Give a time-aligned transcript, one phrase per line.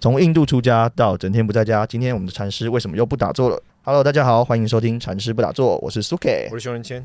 [0.00, 6.48] 从印度出家到整天不在家，今天我们的禅师为什么又不打坐了？Hello，大家好，欢迎收听禅师不打坐，我是苏 K。
[6.52, 7.04] 我是熊仁谦。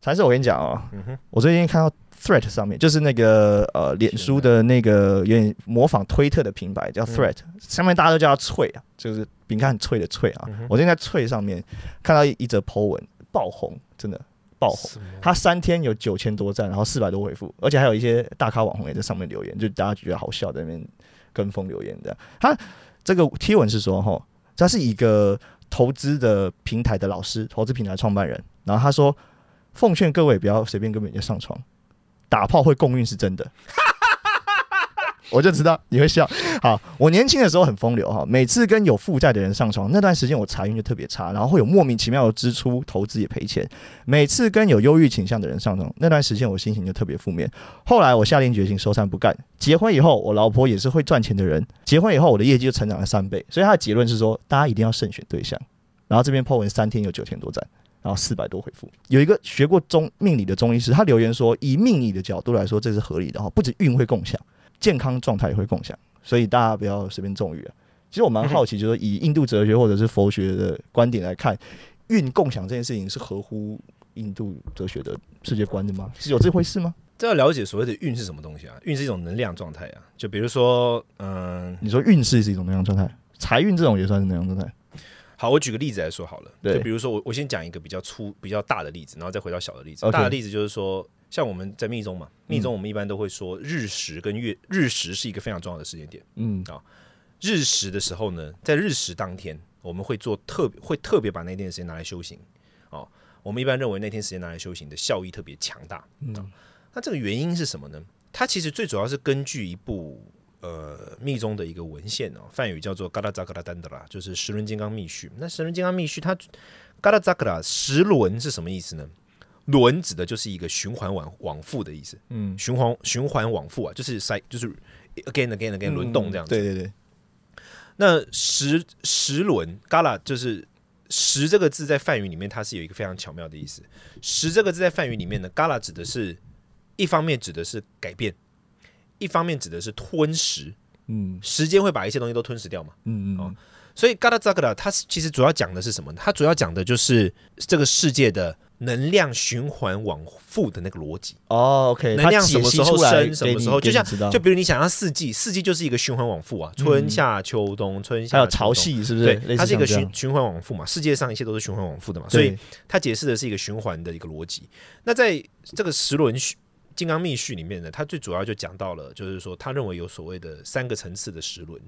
[0.00, 10.48] 禅师，我跟你讲哦，嗯，我最近看到 Threat 上面，就是那个呃脸书的那个有点模仿推特的品牌叫 Threat，、上面大家都叫它脆啊，就是饼干很脆的脆啊。
[10.48, 11.62] 嗯我最近在脆上面
[12.02, 14.18] 看到一一则 po 文，爆红，真的
[14.60, 15.02] 爆红。
[15.20, 20.86] 他三天有九千多赞，然后四百多回复，而且还有一些大咖网红也在上面留言，就大家觉得好笑，在那边
[21.32, 22.16] 跟风留言的。
[22.38, 22.56] 他
[23.02, 24.22] 这个贴文是说，哈，
[24.56, 25.36] 他是一个
[25.68, 29.16] 投资的平台的老师，投资平台创办人，然后他说，
[29.72, 31.60] 奉劝各位不要随便跟别人家上床，
[32.28, 33.50] 打炮会共运是真的。
[35.30, 36.28] 我就知道你会笑。
[36.60, 43.68] 好，我年轻的时候很风流哈，每次跟有负债的人上床，那段时间我财运就特别差，然后会有莫名其妙的支出，投资也赔钱。
[44.04, 47.50] 每次跟有忧郁倾向的人上床，那段时间我心情就特别负面。
[47.84, 49.36] 后来我下定决心收山不干。
[49.58, 53.44] 结婚以后，我老婆也是会赚钱的人，结婚以后我的业绩就成长了三倍。
[53.48, 55.60] 所以他的结论是说，大家一定要慎选对象。
[56.08, 57.64] 然后这边 po 文三天有九千多赞，
[58.02, 58.90] 然后四百多回复。
[59.08, 64.40] 有一个学过中命理的中医师，他留言说，以命理的角度来说，这是合理的哈，不止运会共享，
[64.80, 67.74] 健康状态也会共享，所以大家不要随便中语啊。
[68.10, 71.56] 其实我蛮好奇，就是以印度哲学或者是佛学的观点来看，
[72.08, 73.78] 运共享这件事情是合乎
[74.14, 76.10] 印度哲学的世界观的吗？
[76.18, 76.92] 是有这回事吗？
[77.16, 78.74] 这要了解所谓的运是什么东西啊？
[78.84, 80.00] 运是一种能量状态啊。
[80.16, 84.74] 就比如说，嗯，你说运势是一种能量状态，财运这种也算是能量状态。
[85.36, 86.50] 好，我举个例子来说好了。
[86.60, 90.10] 对就比如说我我先讲一个比较粗、比较大的例子，然后再回到小的例子。
[90.10, 96.22] 大的例子就是说，像我们在密宗嘛，密宗我们一般都会说日食跟月日食是一个非常重要的时间点。
[96.34, 96.82] 嗯啊
[97.40, 102.38] 日食的时候呢，在日食当天，我们会做特别会特别把那天的时间拿来修行。
[102.90, 103.08] 哦，
[103.42, 106.06] 我们一般认为那天时间拿来修行的效益特别强大。
[106.18, 106.34] 嗯
[106.92, 108.02] 那这个原因是什么呢？
[108.32, 110.22] 它其实最主要是根据一部
[110.60, 115.30] 呃密宗的一个文献哦，梵语叫做嘎达扎嘎达丹德拉，就是十轮金刚密序。
[115.38, 116.36] 那十轮金刚密序它
[117.00, 119.08] 嘎达扎嘎达十轮是什么意思呢？
[119.70, 124.68] 轮指的就是一个循环往往复的意思，嗯，循环循环往复啊，就是塞就是
[125.26, 126.50] again again again 轮动这样子。
[126.50, 126.92] 对对对，
[127.96, 130.66] 那十十轮 gala 就是
[131.08, 133.82] 十这个字在梵语里面，它是有一个非常巧妙的意思。
[134.22, 136.36] 十这个字在梵语里面呢，gala 指的是
[136.96, 138.34] 一方面指的是改变，
[139.18, 140.72] 一方面指的是吞食。
[141.12, 143.54] 嗯时间会把一些东西都吞噬掉嘛，嗯嗯哦，
[143.96, 146.22] 所以 gala zagala 它其实主要讲的是什么呢？
[146.24, 151.36] 它主要讲的就是这个世界的能量循环往复的那个逻辑。
[151.48, 159.36] 哦，OK，能量什么时候生，什么时候，就像就比如你想象四季，四季就是一个循环往复啊，春夏秋冬，春夏还有潮汐是不是？
[159.36, 162.58] 对，它是一个循循环往复嘛，世界上一切都是循环往复的嘛，所以对
[162.88, 164.68] 它解释的是一个循环的一个逻辑。
[165.04, 166.56] 那在这个十轮序
[166.96, 171.80] 金刚密序里面呢，它最主要就讲到了，就是说他认为有所谓的三个层次的十轮。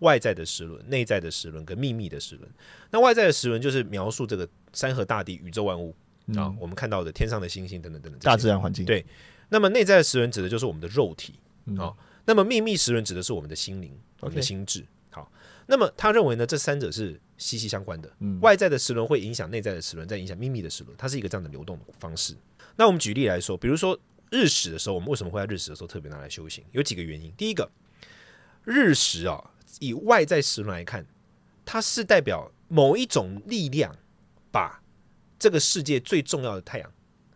[0.00, 2.48] 外在的时轮、内在的时轮跟秘密的时轮。
[2.92, 5.92] 那外在的时轮就是描述这个山河大地、宇宙万物
[6.36, 9.04] 啊，嗯我们看到的天上的星星等等等等大自然环境，对
[9.48, 11.34] 那么内在的十轮指的就是我们的肉体，
[11.66, 14.84] 嗯好那么秘密十轮指的是我们的心灵、我们的心智。
[15.10, 15.32] 好，
[15.66, 18.12] 那么他认为呢，这三者是息息相关的。
[18.18, 22.36] 嗯外在的十轮会影响内在的十轮，再影响秘密的十轮，它是一个这样的流动的方式。
[22.76, 23.98] 那我们举例来说，比如说
[24.30, 26.62] 日食的时候，我们为什么会在日食的时候特别拿来修行？
[26.72, 27.32] 有几个原因。
[27.38, 27.70] 第一个，
[28.64, 29.42] 日食啊，
[29.80, 31.06] 以外在时轮来看，
[31.64, 33.96] 它是代表某一种力量
[34.52, 34.82] 把
[35.38, 36.92] 这个世界最重要的太阳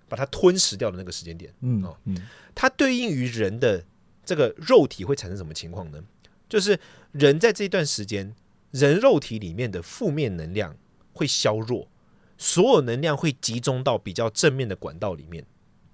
[0.08, 1.52] 把它吞噬掉的那个时间点。
[1.60, 2.16] 嗯哦嗯
[2.54, 3.82] 它对应于人的
[4.24, 6.02] 这个肉体会产生什么情况呢？
[6.48, 6.78] 就是
[7.12, 8.34] 人在这段时间，
[8.70, 10.76] 人肉体里面的负面能量
[11.14, 11.88] 会削弱，
[12.36, 15.42] 所有能量会集中到比较正面的管道里面。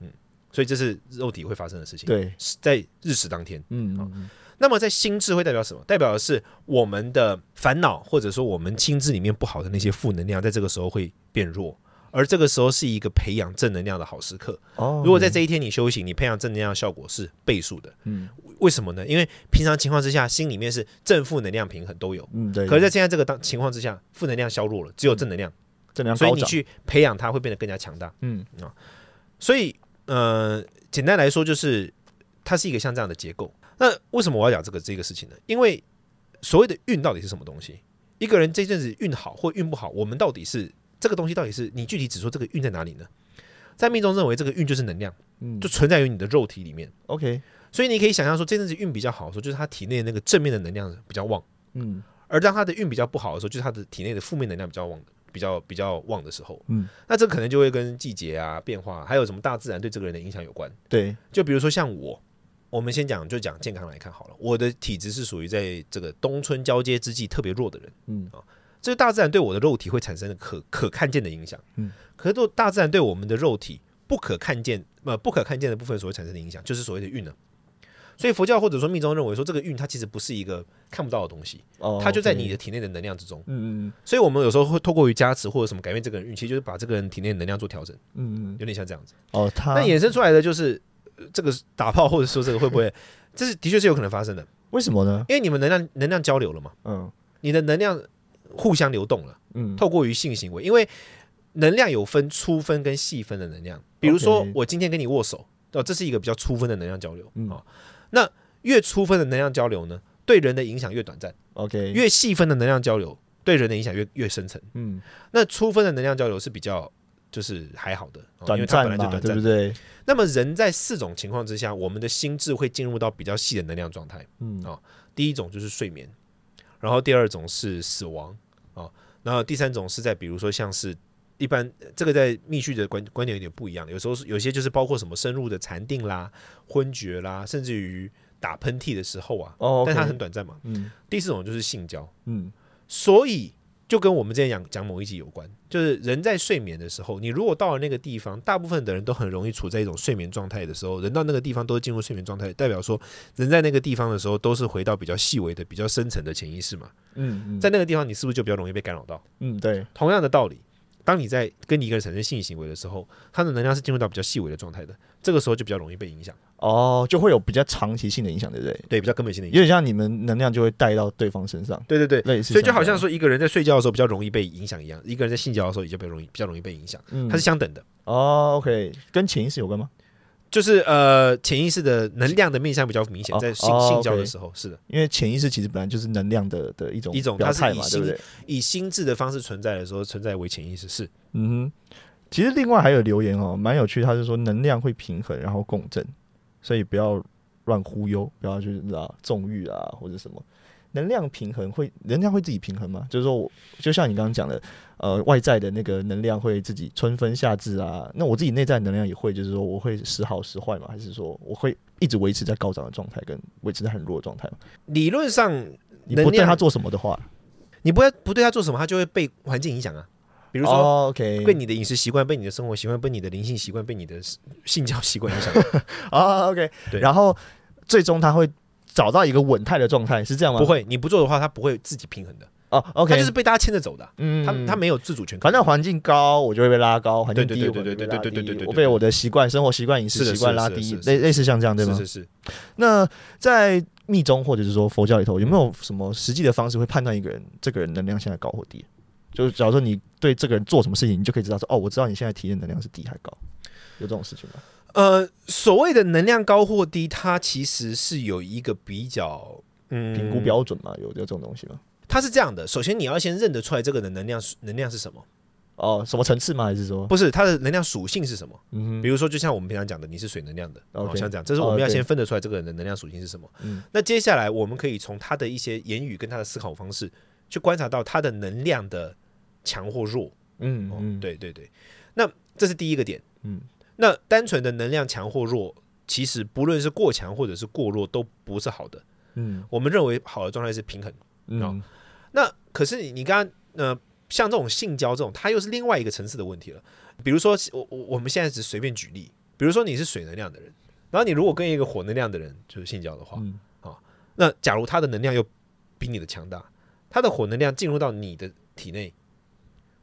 [0.00, 0.10] 嗯，
[0.50, 5.84] 所以这是肉体会发生的事情。，对，在日食当天，嗯嗯那么在心智会代表什么？
[5.86, 11.78] 代表的是我们的烦恼，或者说我们心智里面不好的那些负能量，在这个时候会变弱。
[12.10, 14.58] 而这个时候是一个培养正能量的好时刻。
[14.76, 17.92] 哦，如果在这一天你修行，你培养正能量的效果是倍数的。
[18.04, 18.28] 嗯
[18.58, 19.06] 为什么呢？
[19.06, 25.52] 因为平常情况之下，心里面是正负能量平衡都有，嗯对，可是在现在这个当情况之下，负能量削弱了，只有正能量，
[25.94, 28.12] 正能量，所以你去培养它会变得更加强大。
[28.22, 28.74] 嗯啊
[29.38, 29.72] 所以，
[30.06, 31.94] 呃，简单来说，就是
[32.42, 33.54] 它是一个像这样的结构。
[33.78, 35.36] 那为什么我要讲这个这个事情呢？
[35.46, 35.80] 因为
[36.42, 37.78] 所谓的运到底是什么东西？
[38.18, 40.68] 一个人这阵子运好或运不好，我们到底是
[41.00, 43.06] 这个东西到底是你具体指出这个运在哪里呢？
[43.76, 46.90] 在命中认为这个运就是能量，嗯就存在于你的肉体里面。
[47.06, 47.40] OK，
[47.70, 51.40] 所以你可以想象说，这阵子运比较好的时候，就是他体内那个正面的能量比较旺；
[51.74, 55.06] 嗯而当他的运比较不好的时候，就是他的体内的负面能量比较旺的。
[55.30, 60.72] 比较比较旺的时候，嗯，那这可能就会跟季节啊变化，还有什么大自然对这个人的影响有关。
[60.88, 62.20] 对，就比如说像我，
[62.70, 67.92] 我们先讲就讲健康来看好了，我的体质是属于在这个冬春交接之际特别弱的人。
[68.06, 68.30] 嗯
[68.80, 77.32] 这是大自然对我的肉体会产生可可看见的影响，嗯，可是对大自然对我们的肉体不可看见呃不可看见的部分所会产生的影响，就是所谓的运呢。
[78.16, 83.40] 所以佛教或者说密宗认为说，这个运它其实不是一个看不到的东西，哦，它就在你的体内的能量之中。
[83.46, 89.14] 嗯嗯所以我们有时候会透过于加持或者什么改变这个人运气，就是把这个人体内的能量做调整，嗯嗯，有点像这样子。
[89.30, 90.80] 哦，它那衍生出来的就是
[91.14, 92.92] 呃这个打炮或者说这个会不会，
[93.36, 95.24] 这是的确是有可能发生的，为什么呢？
[95.28, 97.08] 因为你们能量能量交流了嘛，嗯。
[97.40, 98.02] 你的能量
[98.56, 99.38] 互相流动了。
[99.54, 100.88] 嗯，透过于性行为，因为
[101.54, 103.82] 能量有分粗分跟细分的能量。
[103.98, 107.62] 比如说我今天跟你握手，哦，这是一个比较粗分的能量交流啊、嗯哦
[108.10, 108.28] 那
[108.62, 114.60] 越粗分的能量交流呢，对人的影响越短暂；OK，越细分的能量交流，对人的影响越越深层。
[114.74, 115.00] 嗯
[115.30, 116.90] 那粗分的能量交流是比较
[117.30, 119.40] 就是还好的，哦因短为它本来就短暂对不。
[119.40, 119.72] 对？
[120.06, 124.26] 那么人在四种情况之下，我们的心智会进入到比较细的能量状态。
[124.40, 124.80] 嗯哦
[125.14, 126.08] 第一种就是睡眠，
[126.80, 128.30] 然后第二种是死亡
[128.74, 128.92] 啊、哦，
[129.22, 130.96] 然后第三种是在比如说像是
[131.36, 136.30] 一般这个在密续的观观点有点不一样，有时候是有些就是包括什么深入的禅定啦、
[136.66, 138.10] 昏厥啦，甚至于
[138.40, 140.58] 打喷嚏的时候啊，哦，但它很短暂嘛。
[140.64, 140.90] 嗯。
[141.10, 142.52] 第四种就是性交，嗯。
[142.86, 143.52] 所以
[143.88, 153.00] 就跟我们之前讲讲某一集有关，就是人在睡眠的时候，你如果到了那个地方，大部分的人都很容易处在一种睡眠状态的时候，人到那个地方都是进入睡眠状态，代表说
[153.36, 159.22] 人在那个地方的时候都是回到比较细微的、比较深层的潜意识嘛，嗯嗯，在那个地方你是不是就比较容易被干扰到？
[159.40, 160.60] 嗯对，同样的道理。
[161.08, 168.78] 当你在跟你一个人产生性行为的时候，他的能量是进入到比较细微的状态的，这个时候就比较容易被影响，哦，就会有比较长期性的影响，对不对？
[168.90, 169.58] 对，比较根本性的影响。
[169.58, 177.82] 有点像你们能量就会带到对方身上，对对对，类似，所以就好像，说一个人在睡觉的时候比较容易被影响一样，一个人在性交的时候也就比较容易比较容易被影响，嗯它是相等的。
[178.04, 179.88] 哦，OK，跟潜意识有关吗？
[180.50, 188.20] 就是呃，潜意识的能量的面向比较明显，哦在性哦性交的时候，是的，因为潜意识其实本来就是能量的的一种一种它是以心对？
[188.46, 191.08] 以心智的方式存在的时候，存在为潜意识是。
[191.32, 191.94] 嗯哼，
[192.30, 196.04] 其实另外还有留言哦，蛮有趣，他是说能量会平衡，然后共振，
[196.62, 197.22] 所以不要
[197.66, 200.42] 乱忽悠，不要就是啊纵欲啊或者什么。
[200.92, 203.06] 能量平衡会，能量会自己平衡吗？
[203.10, 204.60] 就是说我，就像你刚刚讲的，
[204.98, 214.58] 呃，外在的那个能量会自己春分夏至啊，那我自己内在能量也会，就是说我会时好时坏嘛，还是说我会一直维持在高涨的状态，跟维持在很弱的状态嘛？
[214.86, 215.52] 理论上，
[216.04, 217.18] 你不对他做什么的话，
[217.82, 220.06] 你不要不对他做什么，他就会被环境影响啊。
[220.50, 224.18] 比如说，哦，OK，被你的饮食习惯、被你的生活习惯、被你的灵性习惯、被你的
[224.64, 225.52] 性交习惯影响，
[226.10, 227.36] 啊， OK，对然后
[227.86, 228.48] 最终他会
[228.86, 230.58] 找到一个稳态的状态，是这样吗？
[230.58, 235.38] 不会，你不做的话，他不会自己平衡的，哦，OK，他就是被大家牵着走的啊，嗯他他没有自主权。
[235.40, 242.06] 反正环境高，我就会被拉高；环境低，对对我就对对对被拉低对对对对对我被我的习惯、生活习惯、饮食习惯拉低类类似像这样，对吗是？
[242.06, 242.28] 是是，
[242.76, 248.84] 那在密宗或者是说佛教里头，有没有什么实际的方式会判断一个人这个人能量现在高或低？
[249.32, 253.30] 就是假如说你对这个人做什么事情，你就可以知道说，哦，我知道你现在体内能量是低还高，
[253.98, 254.60] 有这种事情吗？
[254.94, 261.78] 呃，所谓的能量高或低，它其实是有一个比较嗯评估标准嘛，有有这种东西吗？
[262.08, 265.22] 它是这样的，首先你要先认得出来这个的能量能量是什么，
[265.76, 266.64] 哦，什么层次吗？
[266.64, 268.58] 还是说，不是它的能量属性是什么？
[268.72, 273.48] 嗯比如说，就像我们平常讲的，你是水能量的，哦，OK 像这样，这是我们要先分得出来这个人的能量属性是什么。
[273.60, 277.12] 嗯那接下来我们可以从他的一些言语跟他的思考方式，
[277.50, 279.14] 去观察到他的能量的
[279.62, 280.24] 强或弱。
[280.26, 281.70] 哦，嗯嗯，，对对对，
[282.14, 283.22] 那这是第一个点。
[283.42, 283.60] 嗯
[283.96, 285.74] 那单纯的能量强或弱，
[286.06, 289.00] 其实不论是过强或者是过弱，都不是好的。
[289.34, 291.12] 嗯我们认为好的状态是平衡。
[291.46, 291.82] 嗯
[292.32, 296.82] 那可是你你刚刚呃，像这种性交这种，它又是另外一个层次的问题了。
[297.24, 300.72] 比如说，我我我们现在只随便举例，比如说你是水能量的人，
[301.10, 303.58] 然后你如果跟一个火能量的人就是性交的话，嗯
[304.36, 305.44] 那假如他的能量又
[305.98, 306.64] 比你的强大，
[307.10, 309.12] 他的火能量进入到你的体内，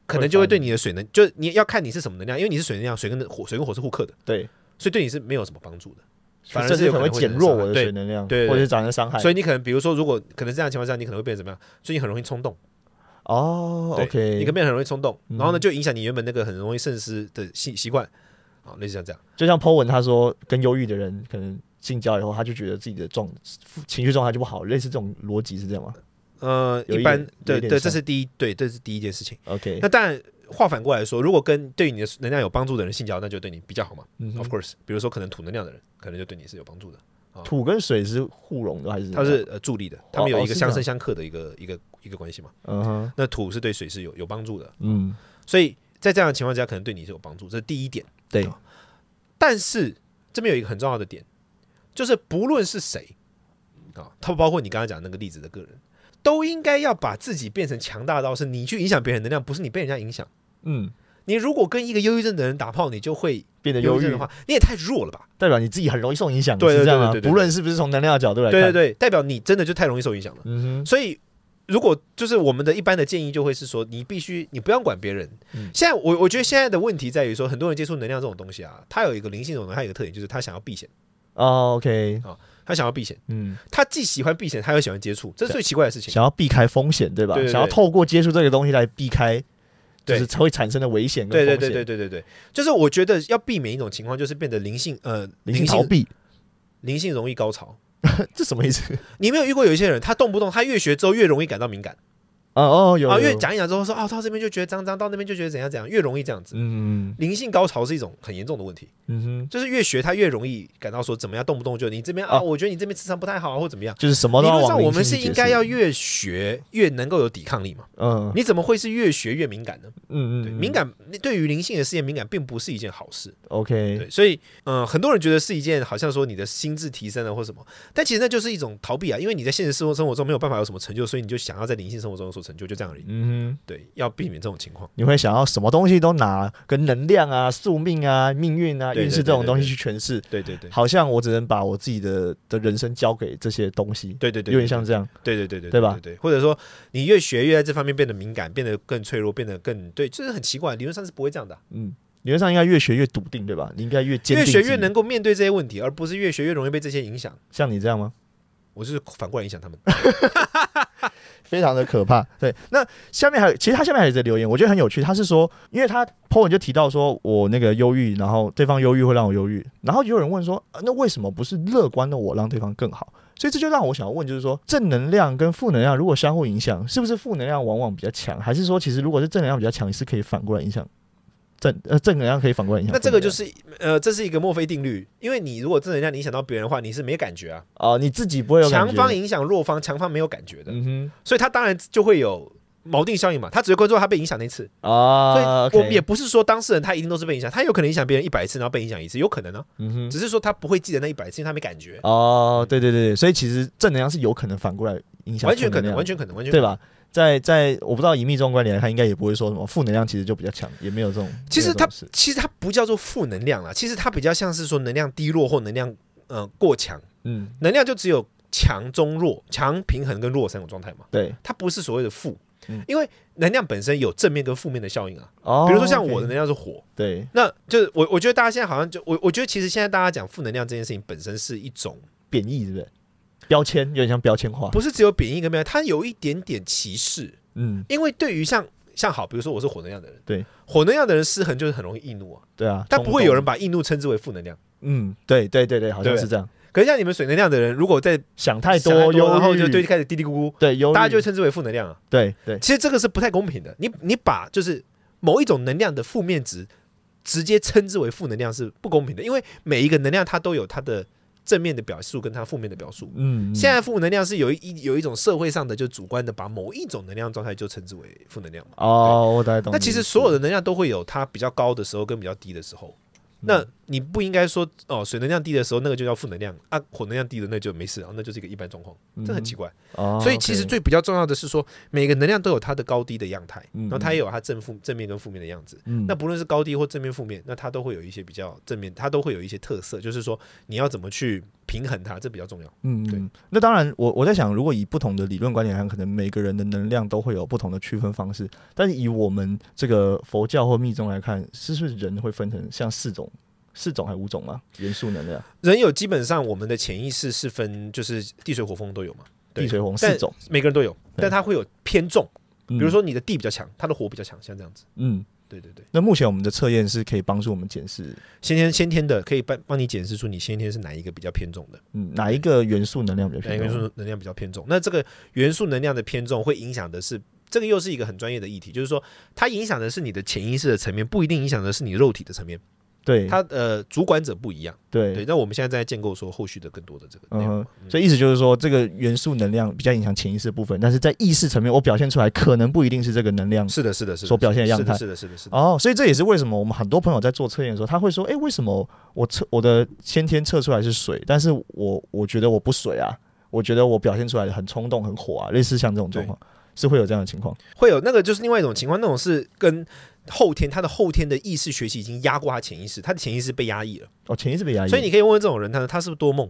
[0.05, 4.43] 可能就会对你的水能，就你要看你是什么能量，因为你是水能量，水跟火水跟火是互克的，对，
[4.77, 6.01] 所以对你是没有什么帮助的。
[6.49, 9.19] 反而是有可能减弱我的水能量，对或者是造成伤害。
[9.19, 11.59] 所以你可能比如说，如果可能这样的情况下，你可能会变成怎么样？
[11.83, 12.55] 所以你很容易冲动。
[13.23, 18.07] 哦对，OK，你可能变得很容易冲动，嗯然后呢，就影响你原本那个很容易慎思的习习惯，
[18.63, 19.19] 啊，类似像这样。
[19.35, 23.27] 就像 Po 文他说，跟忧郁的人可能性交以后，他就觉得自己的状
[23.87, 25.93] 情绪状态就不好，类似这种逻辑是这样吗
[26.39, 29.35] 呃，一一般对对，这是第一，对，这是第一件事情。
[29.45, 34.03] ？OK，那当然，话反过来说，如果跟对你的能量有帮助的人性交，那就对你比较好嘛。
[34.19, 36.99] 嗯 Of course，比如说可能土能量的人，可能就对你是有帮助的。
[37.43, 39.11] 土跟水是互融的还是？
[39.11, 42.49] 它是呃助力的，他们有一个相生相克的一个一个一一个关系嘛。
[42.63, 45.13] 嗯哼，那土是对水是有有帮助的，嗯，
[45.45, 48.05] 所以在这样的情况下，可能对你是有帮助，这是第一点。
[48.29, 48.47] 对，
[49.37, 49.93] 但是
[50.31, 51.25] 这边有一个很重要的点，
[51.93, 53.17] 就是不论是谁
[53.95, 55.69] 啊，他包括你刚才讲那个例子的个人，
[56.25, 60.27] 都应该要把自己变成强大到是你去影响别人能量，不是你被人家影响。
[60.63, 60.89] 嗯，
[61.25, 65.29] 你如果跟一个忧郁症的人打炮，你就会变得忧郁的，话，你也太弱了吧？
[65.37, 70.41] 代表你自己很容易受影响，对对是这样啊对对对对不论是不是从能量的角度来看，对对对，代表你真的就太容易受影响了。
[70.45, 71.19] 嗯哼，所以，
[71.67, 75.29] 如果就是我们的一般的建议，就会是说，你必须你不要管别人。
[75.53, 80.89] 嗯现在我我觉得现在的问题在于说，很多人接触能量这种东西啊，它有一个灵性这种东西，它有一个特点，就是他想要避险，
[81.35, 82.19] 哦，OK，
[82.65, 86.13] 他想要避险，嗯，他既喜欢避险，他又喜欢接触，这是最奇怪的事情。
[86.13, 87.35] 想要避开风险，对吧？
[87.47, 90.19] 想要透过接触这个东西来避开，就对。
[90.19, 96.07] 是会产生的危险跟对对风险，对对对对对，就是我觉得要避免一种情况，就是变得灵性呃灵性逃避，
[96.81, 97.77] 灵性容易高潮。
[98.35, 98.81] 这什么意思？
[99.17, 101.97] 你没有遇过有一些人，他动不动他越学之后越容易感到敏感
[102.55, 106.55] 哦哦，有啊，有越讲一讲之后说啊，到这边就觉得脏脏，到那边就觉得怎样怎样，越容易这样子。
[106.57, 108.87] 嗯灵性高潮是一种很严重的问题。
[109.07, 113.93] 嗯哼，就是越学他越容易感到说怎么样，动不动就你这边啊，啊我觉得你这边磁场不太好啊，或怎么样。
[113.99, 117.83] 就是什么理论都要往上我们是应该要越学越能够有抵抗力嘛？
[117.97, 119.89] 嗯你怎么会是越学越敏感呢？
[119.93, 120.89] 对，嗯嗯，敏感
[121.21, 123.33] 对于灵性的事业敏感并不是一件好事。
[123.49, 133.03] OK，对，所以嗯、呃很多人觉得是一件好像说你的心智提升了或什么，但其实那就是一种逃避啊，因为你在现实生活生活中没有办法有什么成就，所以你就想要在灵性生活中有所成就，就这样而已。
[133.07, 134.89] 嗯哼，对，要避免这种情况。
[134.95, 145.07] 你会想要什么东西都拿跟能量啊、宿命啊、命运啊、运势这种东西去诠释，对对对，好像我只能把我自己的的人生交给这些东西，对对对，有点像这样。
[145.23, 146.57] 对对对对对吧对对，或者说
[146.91, 153.71] 你越学越在这方面变得敏感，变得更脆弱，变得更对，这是很奇怪，理论上是不会这样的啊、嗯，理论上应该越学越笃定，对吧？
[153.75, 157.35] 你应该越坚越，学越能，够面对这些问题，而不是越学越容易被这些影响。
[157.51, 158.13] 像你这样吗？
[158.73, 159.79] 我是反过来影响他们。
[161.45, 162.25] 非常的可怕。
[162.39, 165.01] 对，那下面还有，其实他下面还有一个留言，我觉得很有趣。
[165.01, 173.13] 他是说，因为他 po 文就提到说我那个忧郁，然后对方忧郁会让我忧郁，然后就有人问说，那为什么不是乐观的我让对方更好？
[173.37, 180.87] 所以这就让我想要问，就是说正能量跟负能量如果相互影响，是不是负能量往往比较强，还是说其实如果是正能量比较强，是可以反过来影响
[181.65, 182.93] 正呃正能量可以反过来影响？
[182.93, 187.63] 那这个就是呃，这是一个墨菲定律，因为你如果正能量影响到别人的话，你是没感觉啊。
[187.75, 192.51] 哦，你自己不会有强方影响弱方，强方没有感觉的，嗯哼所以他当然就会有
[192.87, 193.49] 锚定效应嘛。
[193.49, 195.33] 他只会关注他被影响那次，啊，
[195.69, 206.51] 所以我们也不是说当事人他一定都是被影响，他有可能影响别人一百次，然后被影响一次，有可能呢、嗯哼只是说他不会记得那一百次，因为他没感觉，哦，对对对，对所以其实正能量是有可能反过来影响，完全可能，完全可能，完全？
[206.51, 206.77] 对吧？
[207.15, 211.31] 在在我不知道以密宗观点来看，应该也不会说什么负能量其实就比较强，也没有这种。
[211.49, 215.95] 其实它其实它不叫做负能量啦，其实它比较像是说能量低落或能量
[216.27, 225.31] 呃过强，嗯，能量就只有强、中、弱、强、平衡跟弱三种状态嘛，对它不是所谓的负嗯，因为能量本身有正面跟负面的效应啊。
[225.43, 231.97] 哦，比如说像我的能量是火，对那就是我我觉得大家现在好像就我我觉得其实现在大家讲负能量这件事情本身是一种
[232.29, 232.85] 贬义，是不对？
[233.47, 244.57] 标签有点像标签化，不是只有贬义跟没有，它有一点点歧视，嗯，因为对于像像好，比如说我是火能量的人，对，火能量的人失衡就是很容易易怒啊，对啊，但不会有人把，易怒称之为负能量。
[244.81, 251.97] 嗯，对对对对，好像是这样，可是像你们水能量的人，如果在想太想多，然后就郁对开始嘀嘀咕咕，对，大家就称之为负能量啊。
[252.09, 253.73] 对对，其实这个是不太公平的。
[253.79, 254.83] 你你把就是
[255.21, 256.67] 某一种能量的负面值
[257.23, 261.05] 直接称之为负能量是不公平的，因为每一个能量它都有它的
[261.45, 263.11] 正面的表述跟它负面的表述。
[263.15, 268.73] 嗯，嗯现在负能量是有一一有一种社会上的就主观的把某一种能量状态就称之为负能量嘛。
[268.77, 269.79] 哦，我大概懂那。
[269.79, 272.95] 其实所有的能量都会有它比较高的时候跟比较低的时候。
[273.45, 273.47] 嗯。
[273.47, 279.71] 那你不应该说哦，水能量低的时候那个就叫负能量啊，火能量低的那就没事啊，那就是一个一般状况，这很奇怪。
[279.93, 283.83] 哦，所以其实最比较重要的是说，每个能量都有它的高低的样态，嗯。
[283.83, 285.79] 然后它也有它正负正面跟负面的样子。
[285.85, 286.05] 嗯。
[286.07, 292.73] 那不论是高低或正面负面，那它都会有一些比较正面，它都会有一些特色，就是说你要怎么去平衡它，这比较重要。
[292.83, 298.49] 嗯，对嗯，那当然，我我在想，如果以不同的理论观点来看，可能每个人的能量都会有不同的区分方式。
[298.73, 303.29] 但是以我们这个佛教或密宗来看，是不是人会分成像四种、
[303.73, 304.61] 四种还五种吗？
[304.77, 310.33] 元素能量，人有基本上我们的潜意识是分，就是地水火风都有嘛，对地水火风四种。
[310.49, 312.27] 每个人都有，但它会有偏重，
[312.67, 314.85] 比比如，说你的地比较强，它的火比较强，像这样子。
[314.95, 323.73] 嗯，对对对，那目前我们的测验是可以帮助我们检视，先天先天的可以帮帮你检视出你先天是哪一个比较偏重的，嗯，哪一个元素能量比较哪一个元？
[323.73, 324.65] 素能量比较偏重。
[324.67, 327.21] 那这个元素能量的偏重会影响的是。
[327.47, 329.01] 这个又是一个很专业的议题，就是说，
[329.33, 332.59] 它影响的是你的潜意识的层面，不一定影响的是你肉体的层面。
[333.05, 334.75] 对它呃主管者不一样。
[334.89, 343.67] 对，对，那我们现在在建构说后续的更多的这个内容嗯所以意思就是说，这个元素能量比较影响潜意识的部分，但是在意识层面，我表现出来可能不一定是这个能量。
[343.69, 345.49] 是的，是的，是的，所表现的样态是的，是的，是。
[345.51, 353.13] 哦，所以这也是为什么我们很多朋友在做测验的时候，他会说：“诶，为什么我测我的先天测出来是水，但是我我觉得我不水啊，
[353.49, 356.37] 我觉得我表现出来很冲动、很火啊，类似像这种状况，
[356.75, 357.55] 是会有这样的情况。
[357.75, 359.85] 会有那个就是另外一种情况，那种是跟
[360.29, 364.07] 后天他的后天的意识学习已经压过他潜意识，他的潜意识被压抑了。
[364.27, 366.49] 哦，潜意识被压抑，所以你可以问问这种人，他他是不是多梦？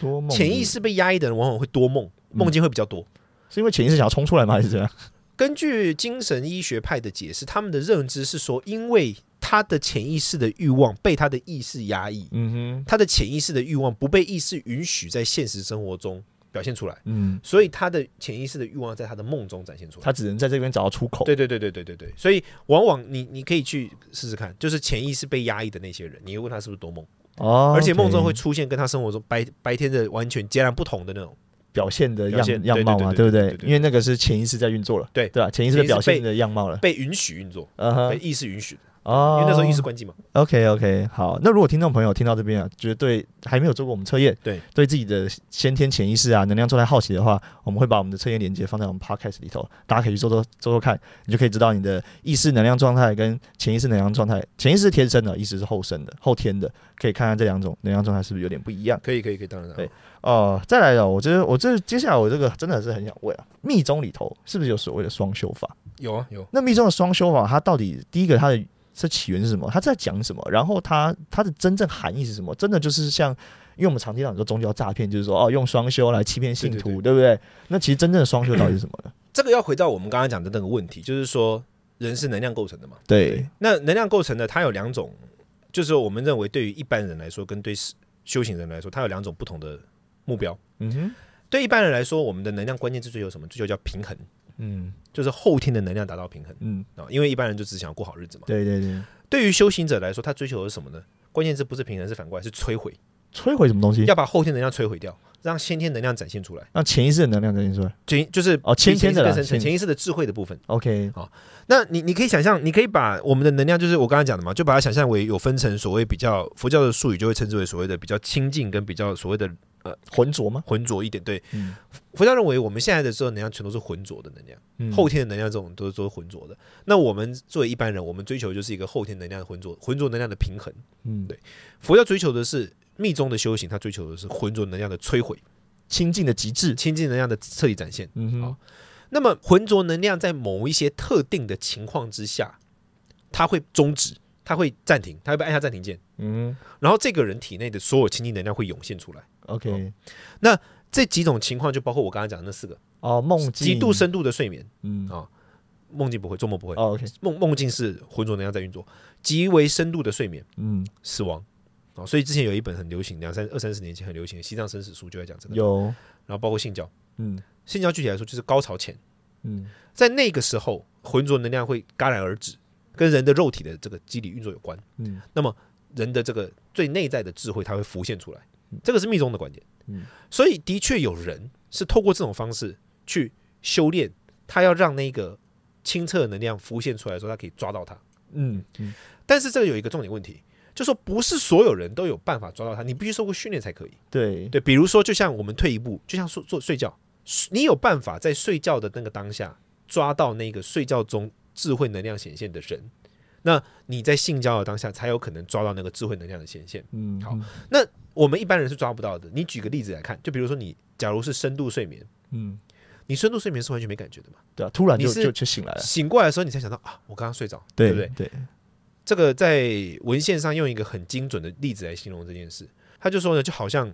[0.00, 3.06] 多梦潜意识被压抑的人往往会多梦，梦境会比较多。
[3.50, 4.54] 是因为潜意识想要冲出来吗？
[4.54, 4.90] 还是怎样？
[5.34, 20.04] 根据精神医学派的解释，他们的认知是说，因为他的潜意识的欲望被他的意识压抑，嗯哼他的潜意识的欲望不被意识允许在现实生活中表现出来，嗯，所以他的潜意识的欲望在他的梦中展现出来。
[20.04, 21.24] 他只能在这边找到出口。
[21.24, 27.04] 对对对对对对对，所以往往你你可以去试试看，就是潜意识被压抑的那些人，你会问他是不是多梦，
[27.36, 31.36] 哦，而且梦中会出现跟他生活中白白天的完全截然不同的那种。
[31.70, 35.48] 表现的样样貌嘛，对不对因为那个是潜意识在运作了，对对吧？
[35.50, 36.76] 潜意识的表现被的样貌了。
[36.78, 37.68] 被允许运作，
[38.10, 40.12] 被，意识允许的，哦，因为那时候意识关机嘛。
[40.34, 41.38] OK OK，好。
[41.42, 54.44] 那如果听众朋友听到这边啊，觉得对还没有做过我们测验，对对自己的先天潜意识啊、能量状态好奇的话，我们会把我们的测验链接放在我们 Podcast 里头，大家可以去做做做做看，你就可以知道你的意识能量状态跟潜意识能量状态。
[54.58, 59.00] 潜意识是天生的，意识是后生的、后天的，可以看看这两种能量状态是不是有点不一样。
[59.02, 65.66] 可以可以可以，当然当然对哦、再来了，我觉得我这接下来我这个真的是很想问啊，密宗里头是不是有所谓的双修法？
[65.98, 66.46] 有啊有。
[66.50, 68.60] 那密宗的双修法，它到底第一个它的
[69.00, 69.70] 这起源是什么？
[69.72, 70.44] 他在讲什么？
[70.50, 72.52] 然后他他的真正含义是什么？
[72.56, 73.30] 真的就是像，
[73.76, 77.38] 因为我们常听到很多宗教诈骗，就是说哦，用双修来欺骗信徒，对对不对？
[77.68, 79.12] 那其实真正的双修到底是什么呢？
[79.32, 81.64] 这个要回到我们刚刚讲的那个问题，就是说
[81.98, 82.96] 人是能量构成的嘛。
[83.06, 85.14] 对，那能量构成的，它有两种，
[85.70, 87.72] 就是我们认为对于一般人来说，跟对
[88.24, 89.78] 修行人来说，它有两种不同的
[90.24, 90.58] 目标。
[90.80, 91.14] 嗯哼，
[91.48, 93.46] 对一般人来说，我们的能量关键之追求什么？
[93.46, 94.16] 追求叫平衡，
[94.58, 97.06] 嗯就是后天的能量达到平衡嗯，啊。
[97.08, 98.44] 因为一般人就只想过好日子嘛。
[98.46, 101.02] 对对对，对于修行者来说，他追求的是什么呢？
[101.32, 102.92] 关键字不是平衡，是反过来是摧毁，
[103.34, 104.04] 摧毁什么东西？
[104.04, 106.66] 要把后天能量摧毁掉，让先天能量展现出来。
[106.72, 107.94] 让潜意识的能量展现出来。
[108.06, 110.58] 潜就是哦先天的潜潜意识的智慧的部分。
[110.66, 111.30] OK，好
[111.66, 119.48] 那你你可以想象，你可以把我们的能量，就是我刚才讲的嘛，就把它想象为有分成所谓比较佛教的术语就会称之为所谓的比较清净跟比较所谓的
[120.10, 120.62] 浑浊吗？
[120.66, 121.22] 浑浊一点。
[121.22, 121.74] 对，嗯
[122.14, 126.56] 佛教认为我们现在的这种能量全都是浑浊的能量，嗯后天的能量这种都是都是浑浊的。
[126.84, 130.72] 那我们作为一般人，我们追求就是一个后天能量的浑浊浑浊能量的平衡。
[131.04, 131.38] 嗯对
[131.80, 135.38] 佛教追求的是密宗的修行，它追求的是浑浊能量的摧毁，
[135.88, 136.74] 清净的极致。
[136.74, 138.08] 清净能量的彻底展现。
[138.14, 138.54] 嗯
[139.10, 142.58] 那么浑浊能量在某一些特定的情况之下，
[143.32, 144.14] 它会终止，
[144.44, 149.22] 它会暂停，它会被按下暂停键，嗯然后这个人体内的所有清净能量会涌现出来。
[149.48, 149.92] 哼，OK，
[150.40, 150.58] 那
[150.90, 153.52] 这几种情况就包括我刚才讲的那四个：哦，梦境。
[153.52, 155.08] 极度，深度的睡眠，嗯。
[155.08, 155.28] 啊
[155.90, 158.82] 梦境不会，做梦不会，哦，OK，梦梦境是浑浊能量在运作；
[159.22, 161.42] 极为深度的睡眠，嗯，死亡。
[161.94, 165.84] 啊，所以之前有一本很流行，两三二三十年前很流行的《西藏生死书》就在讲这个，有，
[166.26, 167.42] 然后包括性交，嗯。
[167.64, 168.94] 性交具体来说就是高潮前，
[169.44, 169.66] 嗯。
[169.94, 172.54] 在那个时候浑浊能量会戛然而止，
[172.94, 174.78] 跟人的肉体的这个机理运作有关。
[174.98, 175.22] 嗯。
[175.32, 175.56] 那么
[175.96, 178.40] 人的这个最内在的智慧，它会浮现出来。
[178.82, 179.64] 这个是密宗的观点。
[179.86, 182.76] 嗯所以的确有人是透过这种方式
[183.06, 184.12] 去修炼，
[184.46, 185.38] 他要让那个
[185.82, 187.98] 清澈的能量浮现出来的时候，他可以抓到它。
[188.32, 188.92] 嗯嗯，
[189.24, 190.42] 但是这个有一个重点问题，
[190.74, 193.92] 就说不是所有人都有办法抓到它，你必须受过训练才可以。
[194.10, 196.94] 对，对，比如说，就像我们退一步，就像说做睡觉，
[197.50, 202.90] 你有办法在睡觉的那个当下抓到那个睡觉中智慧能量显现的人，
[203.40, 206.84] 那你在性交的当下才有可能抓到那个智慧能量的显现。
[206.92, 207.32] 嗯，好
[207.70, 209.30] 嗯，我们一般人是抓不到的。
[209.32, 212.58] 你举个例子来看，就比如说你假如是深度睡眠，嗯，
[213.06, 218.10] 你深度睡眠是完全没感觉的嘛，对啊，突然就就就醒来了，醒过来的时候你才想到啊，我刚刚睡着，对不对？
[218.16, 218.30] 对，
[219.04, 223.88] 这个在文献上用一个很精准的例子来形容这件事，他就说呢，就好像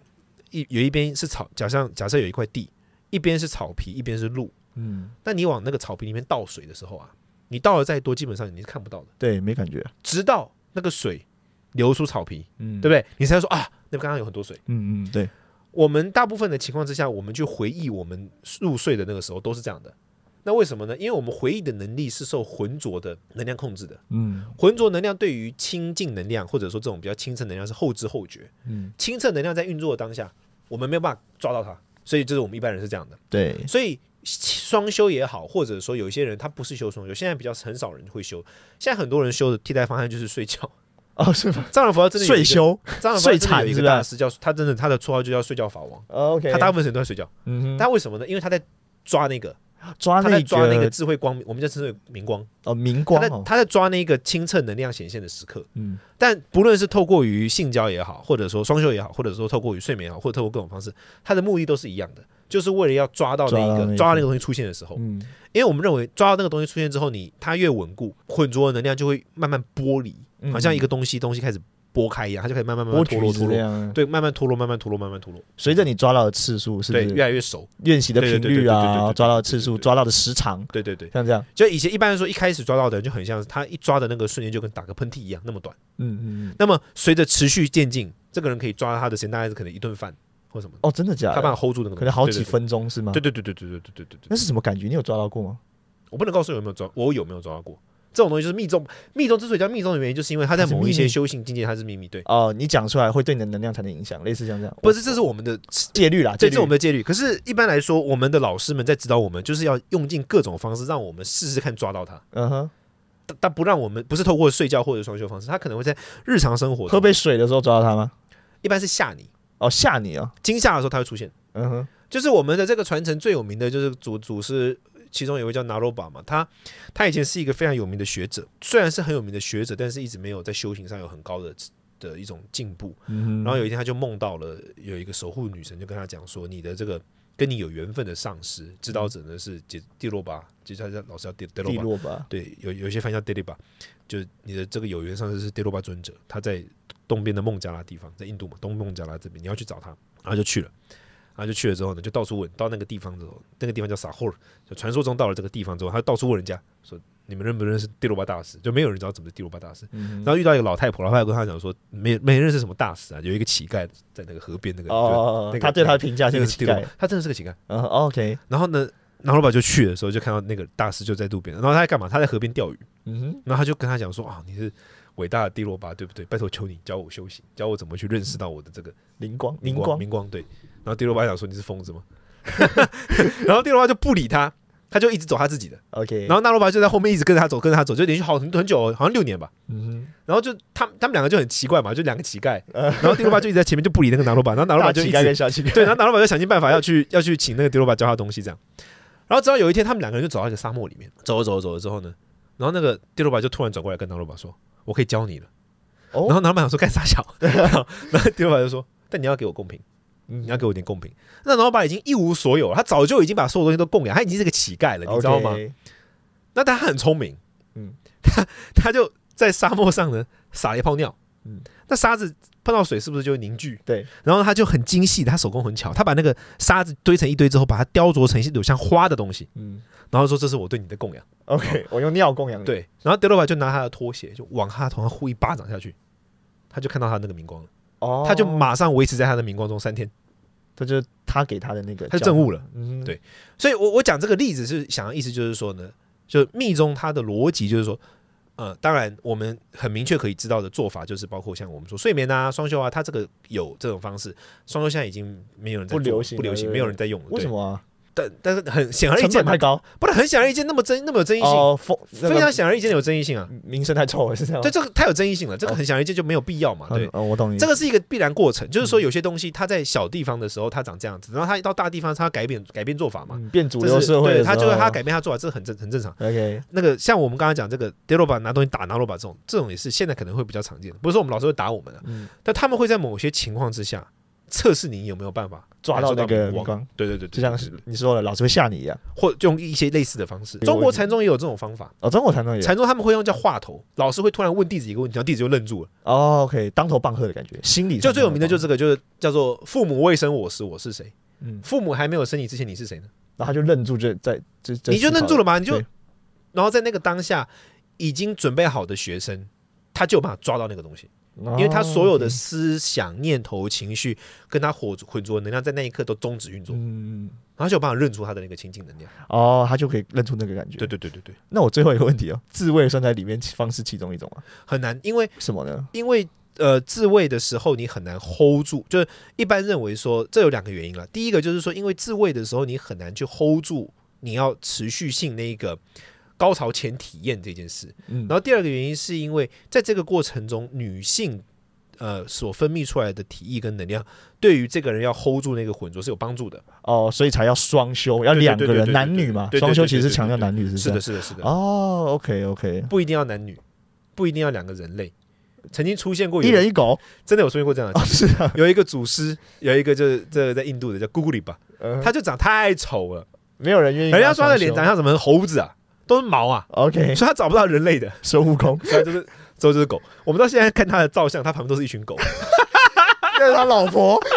[0.51, 2.71] 一有一边是草，假设假设有一块地，
[3.11, 7.15] 一边是草皮，一边是路，嗯，那你往那个草皮里面倒水的时候啊，
[7.49, 11.27] 你倒的再多，基本上你是看不到的，对，没感觉，直到那个水
[11.75, 13.05] 流出草皮，嗯，对不对？
[13.19, 14.59] 你才说啊，那刚刚有很多水。
[14.67, 15.29] 嗯嗯，对，
[15.71, 18.29] 我们大部分的情况之下，我们去回忆我们
[18.61, 19.95] 入睡的那个时候都是这样的。
[20.47, 20.95] 那为什么呢？
[20.99, 23.99] 因为我们回忆的能力是受浑浊的能量控制的。
[24.11, 28.51] 嗯浑浊能量对于清净能量，或者说这种比较清澈能量是后知后觉。
[28.67, 30.31] 嗯，清澈能量在运作的当下，
[30.69, 33.19] 我们没有办法抓到它，所以这是我们一般人是这样的。
[33.31, 38.45] 对，所以双修也好，或者说有一些人他不是修双修，现在比较很少人会修。
[38.79, 40.71] 现在很多人修的替代方案就是睡觉，
[41.17, 41.65] 哦，是吗？
[41.71, 47.29] 藏传佛教真的睡修藏传佛睡教真的有一个大师叫他真的他的绰号就叫睡觉法王，，OK，他大部分时间都在睡觉。
[47.45, 48.19] 嗯哼，但为什么？
[48.19, 48.27] 呢？
[48.27, 48.61] 因为他在
[49.05, 49.55] 抓那个，
[49.99, 55.65] 抓那他在抓那个个智慧光明，我们叫智慧明光，哦明光哦，在他在抓那个清澈能量显现的时刻。
[55.75, 55.99] 嗯。
[56.19, 65.23] 但不论是透过于性交也好，或者说双修也好，或者说透过于睡眠也好，或者透过各种方式，他的目的都是一样的，就是为了要抓到那一个抓到那个东西出现的时候，嗯。
[65.53, 71.61] 因为我们认为抓到那个东西出现之后，你它越稳固，混浊的能量就会慢慢剥离，嗯好像一个东西东西开始
[71.93, 81.09] 剥开一样，它就可以慢慢慢剥慢脱落脱落，对，慢慢脱落，慢慢脱落，慢慢脱落，随着你抓到的次数，是不对，是越来越熟，练习的频率啊，抓到的次数，抓到的时长，对对对。
[81.11, 85.75] 像这样，就以前一般来说，一开始抓到的人就很像是他一抓的那个瞬间就跟打个喷嚏一样那么短。
[85.99, 90.13] 嗯嗯嗯，那么随着持续渐进，这个人可以抓到他的时间大概是可能一顿饭
[90.49, 91.35] 或什么，哦，真的假的？
[91.37, 92.43] 他帮他 hold 住那个，可能好几。
[92.43, 93.13] 分钟是吗？
[93.13, 94.89] 对对对对对对对对对对对那是什么感觉？
[94.89, 95.59] 你有抓到过吗？
[96.11, 97.79] 我不能告诉你有没有抓，我有没有抓到过。
[98.15, 102.07] 这种东西就是密宗，密宗之所以叫密宗的原因，就是因为它在某一些修行境界它是秘密。
[102.07, 105.59] 对，哦，你讲出来会对你的能量产生影响，类似像这样，不是，这是我们的，
[105.93, 107.03] 戒律啦，对，这是我们的戒律。
[107.03, 112.23] 可是，一般来说，我们的老师们在指导我们，就是要用尽各种方式，让我们试试看抓到它。
[112.31, 112.71] 嗯哼，
[113.27, 118.13] 但但不让我们不是透过睡觉或者双休方式，他可能会在日常生活喝杯水的时候抓到它吗？
[118.63, 121.31] 一般是吓你，哦，吓你哦，惊吓的时候它会出现。
[121.55, 124.79] 嗯哼，就是我们的这个传承最有名的就是祖祖师，
[125.15, 126.47] 其中有一位叫拿罗巴嘛，他
[126.93, 131.55] 他以前是一个非常有名的学者，虽然是很有名的学者，但是一直没有在修行上有很高的
[132.01, 132.93] 的一种进步。
[133.07, 137.01] 嗯，然后有一天他就梦到了有一个守护女神，就跟他讲说，你的这个
[137.37, 143.57] 跟你有缘分的上师指导者呢是杰蒂洛巴，其实他叫老师叫迪迪地洛巴，落吧，对，有有些翻译叫 e i b a
[144.09, 146.65] 就是你的这个有缘上师是 e i b a 尊者，他在
[147.07, 149.91] 东边的孟加拉地方，在印度嘛，东孟加拉这边，你要去找他，
[150.25, 150.71] 然后就去了，
[151.37, 154.33] 然后就去了之后呢，就到处问，到那个地方之后，那个地方叫撒霍尔，
[154.69, 158.59] 就传说中到了这个地方之后，他就到处问人家说，你们认不认识蒂罗巴大师？
[158.59, 159.87] 就没有人知道怎么是蒂罗巴大师。
[159.93, 167.55] 嗯然后遇到一个老太婆，老太婆跟他讲说，没没人认识什么大师啊，有一个乞丐在那个河边那个，哼，哦那个，他对他的评价就是那个乞丐他真的是个乞丐。
[167.67, 168.89] 嗯哼，OK，然后呢，
[169.23, 172.09] 然后老板就去的时候，就看到那个大师就在路边，然后他在干嘛？
[172.09, 172.79] 他在河边钓鱼。
[173.07, 174.73] 嗯哼，然后他就跟他讲说啊，你是
[175.17, 176.25] 伟大的蒂罗巴，对不对？
[176.25, 180.29] 拜托求你教我修行，教我怎么去认识到我的这个灵光，明明光，灵光。
[180.29, 180.41] 对，
[180.83, 182.03] 然后蒂罗巴想说你是疯子吗？
[183.47, 184.53] 然后蒂罗巴就不理他，
[184.91, 185.79] 他就一直走他自己的。
[185.91, 189.51] OK，然后纳罗巴就在后面一直跟着他走，跟着他走，就连续好很很久哦，好像六年吧。
[189.69, 192.61] 嗯然后就他们他们两个就很奇怪嘛，就两个乞丐。
[192.73, 198.59] 然后蒂罗巴就一直在前面就不理那个纳罗巴，然后纳哼，罗巴就一直对，然后纳罗巴就想尽办法要去要去请那个迪罗巴教他东西这样。
[199.27, 202.15] 然后直到有一天，他们两个人就走到一个沙漠里面，走着走着走着之后呢，
[202.57, 205.47] 然后那个迪罗巴就突然转过来跟纳罗巴说：“我可以教你了。”
[206.13, 207.25] 哦然后老板想说干啥小？
[207.41, 209.81] 然后然后迪罗巴就说：“但你要给我公平，
[210.29, 211.13] 嗯你要给我一点公平。”
[211.45, 215.57] 那老板已经一无所有了，他早就已经把所有东西都供养，他已经是个乞丐了，你知道吗？
[216.55, 217.37] 那但他很聪明，
[217.75, 222.33] 嗯嗯，他他就在沙漠上呢撒了一泡尿，嗯嗯，那沙子
[222.65, 223.79] 碰到水是不是就会凝聚？
[223.85, 229.83] 对，然后他就很精细，他手工很巧，他把那个沙子堆成一堆之后，把它雕琢成一朵像花的东西，嗯。
[230.11, 231.25] 然后说这是我对你的供养。
[231.47, 235.95] ，OK，我用尿供养你，对，然后德罗巴就拿他的拖鞋就往他头上呼一巴掌下去，
[236.69, 240.09] 他就看到他那个明光了，哦，他就马上维持在他的明光中三天，
[240.77, 242.63] 这就是他给他的那个，他就证悟了。
[242.75, 243.21] 嗯，对。
[243.59, 245.91] 所以我我讲这个例子是想要意思就是说呢，
[246.29, 247.99] 就密宗它的逻辑就是说。
[248.57, 254.35] 呃，当然，我们很明确可以知道的做法就是包括像我们说睡眠啊、双休啊，它这个有这种方式。
[254.67, 257.27] 双休现在已经没有人在不流行不流行，没有人在用了。
[257.31, 257.49] 为什？
[257.49, 257.83] 么啊？
[258.15, 261.77] 但但是很显而易见太，高不是很显而易见，那么争那么有争议性，
[262.31, 263.49] 非常显而易见的有争议性啊。
[263.65, 264.63] 名声太臭了，是这样。
[264.63, 266.87] 对，这个太有争议性了，这个很显而易见就没有必要嘛。
[266.89, 267.59] 对我懂你。
[267.59, 273.37] 这个是一个必然过程，就是说有些东西它在小地方的时候它长这样子，然后它一到大地方它改变改变做法嘛。
[273.39, 276.11] 嗯变主流社会对它就会它改变它做法，这很正很正常。
[276.21, 280.99] OK，那个像我们刚才讲这个 d e l o b a 拿东西打拿罗巴这种，这种也是现在可能会比较常见的。
[281.03, 281.95] 不是说我们老师会打我们
[282.43, 284.07] 但他们会在某些情况之下
[284.55, 286.51] 测试你有没有办法抓到那个。
[286.97, 288.97] 对对对，对就像是你说的，老师会吓你一样。
[289.17, 290.57] 或就用一些类似的方式。
[290.59, 295.89] 中国禅宗也有这种方法，哦，中国禅宗也有禅宗他们会用叫话头，老师会突然问弟子一个问题，然后弟子就愣住了。
[296.05, 303.07] 哦，OK，当头棒喝的感觉，心理就最有名的就是这个，就是叫做父母未生我时我是谁，嗯，父母还没有生你之前你是谁呢？
[303.37, 305.75] 然后他就愣住，就在这你就愣住了嘛，你就
[306.53, 307.49] 然后在那个当下
[307.97, 309.49] 已经准备好的学生，
[309.93, 311.11] 他就有办法抓到那个东西。
[311.37, 314.17] 因因为他所有的思想、念头、情绪
[314.49, 319.11] 跟他混混浊的能量，在那一刻都终止运作，嗯，然后就有办法认出他的那个清净能量。
[319.29, 320.79] 哦，他就可以认出那个感觉。
[320.79, 324.43] 对，对对对对，那我最后一个问题哦，自慰算在里面方式其中一种吗？
[324.65, 325.89] 很难，因为为什么呢？
[325.93, 326.27] 因为
[326.59, 331.05] 呃自慰的时候你很难 hold 住，就是一般认为说这有两个原因了。
[331.09, 335.79] 第一个就是说，因为自慰的时候你很难去 hold 住，你要持续性那一个。
[336.45, 337.95] 高潮前体验这件事。
[338.09, 341.43] 嗯然后第二个原因是因为在这个过程中，女性
[341.97, 344.05] 呃所分泌出来的体液跟能量，
[344.39, 346.63] 对于这个人要 hold 住那个浑浊是有帮助的。
[346.83, 353.59] 哦，所以才要双修，要两个人，男女嘛，双修其实强调男女，是是的，是的，是的，哦，OK OK，不一定要男女，
[354.15, 355.11] 不一定要两个人类。
[355.73, 363.27] 曾经出现过有一人一狗，真的有出现过这样的哦，是啊，有一个祖师，有一个就是这个在印度的叫咕咕里巴，呃他就长太丑了，
[363.57, 364.11] 没有人愿意。
[364.11, 365.75] 人家说他的脸长像什么猴子啊，
[366.07, 369.21] 都是毛啊，OK，所以他找不到人类的，孙悟空， 所以就是
[369.59, 370.01] 之后就是狗。
[370.25, 372.17] 我们到现在看他的照相，他旁边都是一群狗。
[373.39, 374.21] 那是他老婆。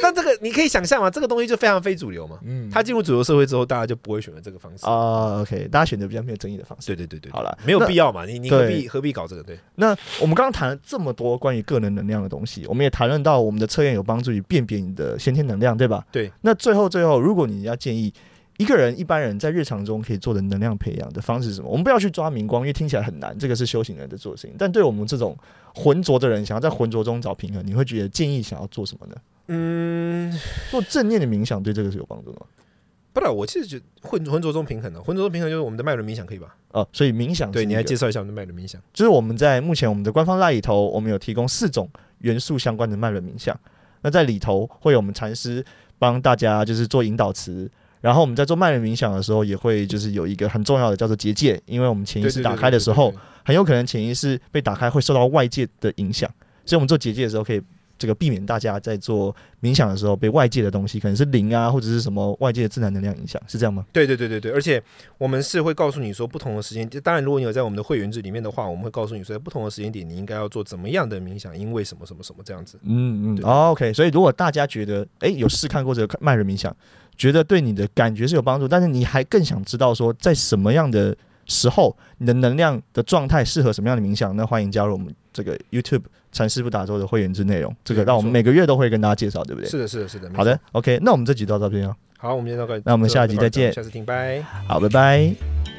[0.00, 2.38] 但这个你可以想象嘛，这个东西就非常非主流嘛。
[2.44, 4.84] 嗯他进入主流社会之后，大家就不会选择这个方式。
[4.86, 6.88] 啊，OK，大家选择比较没有争议的方式。
[6.88, 9.42] 对对对对，好了没有必要嘛，你你何必何必搞这个？
[9.42, 16.04] 对，那我们刚刚谈了这么多关于个人能量的东西，我们也谈论到我们的测验有帮助于辨别你的先天能量，对吧？
[16.12, 16.30] 对。
[16.42, 18.12] 那最后最后，如果你要建议
[18.56, 21.68] 一个人一般人在日常中可以做的能量培养的方式是什么？
[21.68, 24.54] 我们不要去抓明光，因为听起来很难，这个是修行人的做的事情。
[24.58, 25.36] 但对我们这种
[25.74, 29.16] 浑浊的人，想要在浑浊中找平衡，你会觉得建议想要做什么呢？
[29.48, 30.32] 嗯，
[30.70, 32.46] 做正念的冥想对这个是有帮助的吗？
[33.12, 36.56] 不然我其实觉得浑浑浊中平衡的，浑浊中平衡就是我们的脉轮冥想，可以吧？
[36.72, 38.80] 哦，所以冥想对，你来介绍一下我们的脉轮冥想。
[38.92, 41.88] 就是我们在目前我们的官方赖里头，我们有提供四种
[42.18, 43.58] 元素相关的脉轮冥想。
[44.02, 45.64] 那在里头会有我们禅师
[45.98, 47.70] 帮大家就是做引导词，
[48.04, 53.10] 然后我们在做脉轮冥想的时候，也会就是有一个很重要的叫做结界，因为我们潜意识打开的时候，
[53.42, 56.30] 很有可能潜意识被打开会受到外界的影响，
[56.66, 57.62] 所以我们做结界的时候可以。
[57.96, 63.86] 这个避免大家在做冥想的时候被外界的东西，可能是灵啊，或者是什么外界的自然能量影响，是这样吗？
[63.92, 64.82] 对对对对对，而且
[65.16, 72.76] 我们是会告诉你说不同的时间，当然如果你有在我们的会员制里面的话，我们会告诉你说在不同的时间点你应该要做怎么样的冥想，因为什么什么什么这样子。
[72.82, 73.92] 嗯嗯、哦、，OK。
[73.92, 76.76] 所以如果大家觉得，哎，有试看过这个脉轮冥想，
[77.16, 87.74] 觉得对你的感觉是有帮助，但是你还更想知道说，在什么样的时候，你的能量的状态适合什么样的冥想，那欢迎加入我们这个 YouTube 禅师不打坐的会员制内容。
[87.84, 89.70] 这个让我们每个月都会跟大家介绍，对不对？
[89.70, 90.30] 是的，是的，是的。
[90.34, 90.98] 好的，，OK。
[91.02, 94.42] 那我们这集到这边啊，好，我们今天到这，那我们下集再见下次听，拜。
[94.66, 95.73] 好，拜拜。